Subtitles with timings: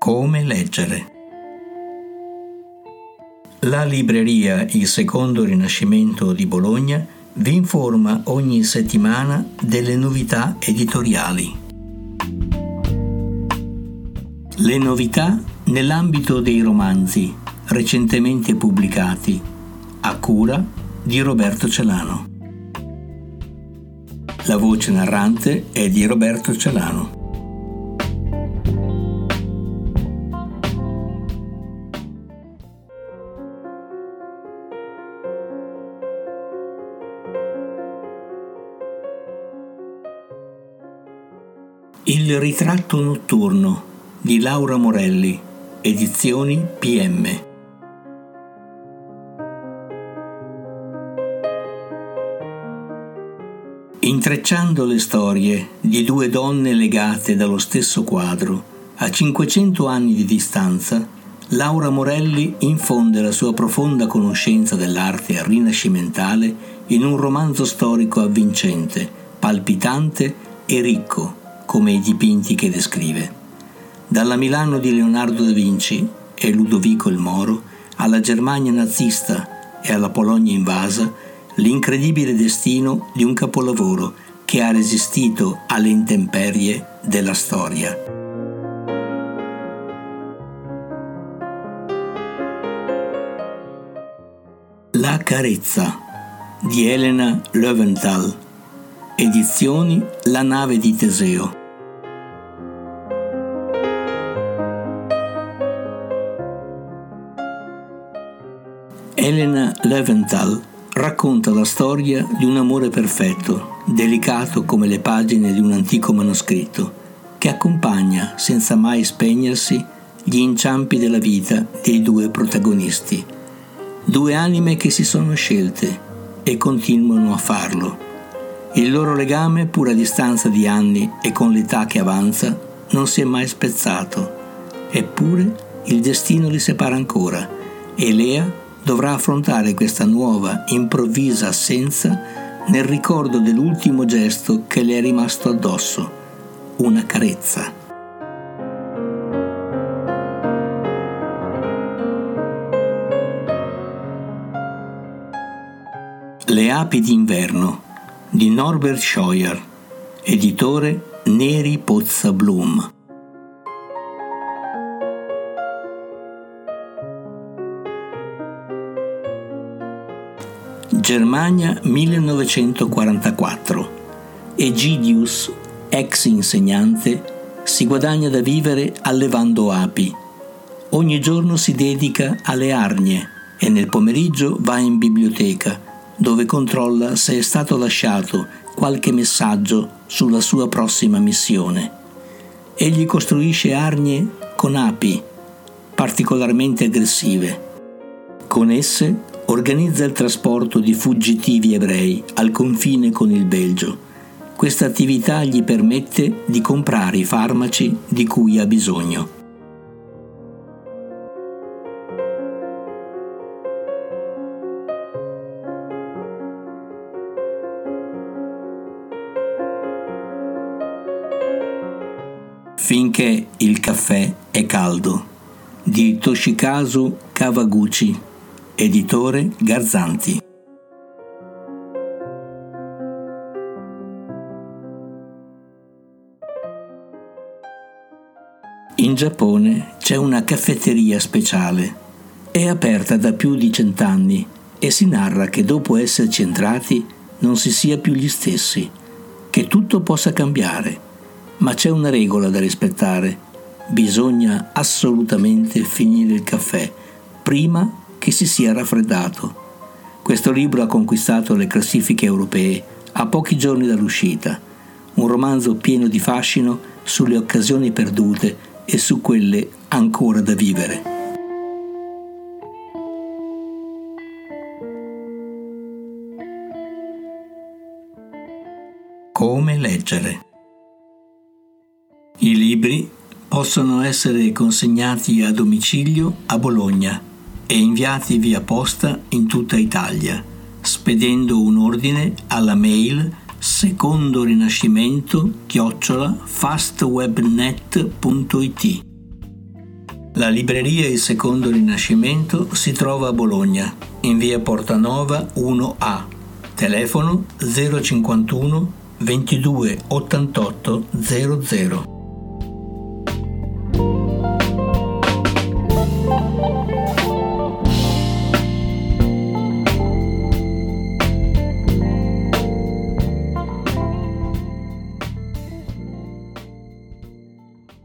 [0.00, 1.12] Come leggere.
[3.60, 11.54] La libreria Il Secondo Rinascimento di Bologna vi informa ogni settimana delle novità editoriali.
[14.56, 17.34] Le novità nell'ambito dei romanzi
[17.66, 19.38] recentemente pubblicati
[20.00, 20.64] a cura
[21.02, 22.29] di Roberto Celano.
[24.50, 27.18] La voce narrante è di Roberto Celano.
[42.02, 43.84] Il ritratto notturno
[44.20, 45.40] di Laura Morelli,
[45.80, 47.49] edizioni PM.
[54.10, 58.64] Intrecciando le storie di due donne legate dallo stesso quadro
[58.96, 61.06] a 500 anni di distanza,
[61.50, 66.52] Laura Morelli infonde la sua profonda conoscenza dell'arte rinascimentale
[66.88, 70.34] in un romanzo storico avvincente, palpitante
[70.66, 73.32] e ricco come i dipinti che descrive.
[74.08, 77.62] Dalla Milano di Leonardo da Vinci e Ludovico il Moro
[77.94, 85.60] alla Germania nazista e alla Polonia invasa, l'incredibile destino di un capolavoro che ha resistito
[85.66, 87.96] alle intemperie della storia.
[94.92, 95.98] La carezza
[96.60, 98.36] di Elena Löwenthal,
[99.16, 101.58] edizioni La nave di Teseo.
[109.14, 110.60] Elena Leventhal
[111.00, 116.92] racconta la storia di un amore perfetto, delicato come le pagine di un antico manoscritto,
[117.38, 119.82] che accompagna, senza mai spegnersi,
[120.22, 123.24] gli inciampi della vita dei due protagonisti.
[124.04, 126.08] Due anime che si sono scelte
[126.42, 128.08] e continuano a farlo.
[128.74, 132.56] Il loro legame, pur a distanza di anni e con l'età che avanza,
[132.90, 134.38] non si è mai spezzato.
[134.90, 137.48] Eppure il destino li separa ancora
[137.94, 142.20] e Lea dovrà affrontare questa nuova, improvvisa assenza
[142.68, 146.10] nel ricordo dell'ultimo gesto che le è rimasto addosso,
[146.76, 147.72] una carezza.
[156.46, 157.82] Le api d'inverno
[158.28, 159.60] di Norbert Scheuer,
[160.22, 162.99] editore Neri Pozza Bloom.
[171.10, 173.90] Germania 1944.
[174.54, 175.50] Egidius,
[175.88, 177.24] ex insegnante,
[177.64, 180.14] si guadagna da vivere allevando api.
[180.90, 183.28] Ogni giorno si dedica alle arnie
[183.58, 185.80] e nel pomeriggio va in biblioteca,
[186.14, 191.90] dove controlla se è stato lasciato qualche messaggio sulla sua prossima missione.
[192.76, 195.20] Egli costruisce arnie con api
[195.92, 197.66] particolarmente aggressive.
[198.46, 204.08] Con esse organizza il trasporto di fuggitivi ebrei al confine con il Belgio.
[204.54, 209.38] Questa attività gli permette di comprare i farmaci di cui ha bisogno.
[222.76, 225.26] Finché il caffè è caldo
[225.82, 228.28] di Toshikazu Kawaguchi
[228.82, 230.40] Editore Garzanti.
[238.96, 241.94] In Giappone c'è una caffetteria speciale.
[242.50, 244.46] È aperta da più di cent'anni
[244.78, 247.04] e si narra che dopo esserci entrati
[247.40, 248.90] non si sia più gli stessi,
[249.50, 250.98] che tutto possa cambiare,
[251.58, 253.38] ma c'è una regola da rispettare.
[253.88, 256.90] Bisogna assolutamente finire il caffè
[257.42, 259.68] prima che si sia raffreddato.
[260.22, 264.60] Questo libro ha conquistato le classifiche europee a pochi giorni dall'uscita,
[265.14, 271.02] un romanzo pieno di fascino sulle occasioni perdute e su quelle ancora da vivere.
[279.32, 280.44] Come leggere.
[282.40, 283.10] I libri
[283.48, 287.28] possono essere consegnati a domicilio a Bologna
[287.70, 290.42] e inviati via posta in tutta Italia.
[290.80, 299.02] spedendo un ordine alla mail secondo rinascimento chiocciola fastwebnet.it.
[300.34, 306.22] La libreria Il Secondo Rinascimento si trova a Bologna, in via Portanova 1A,
[306.74, 312.19] telefono 051 22 88 00.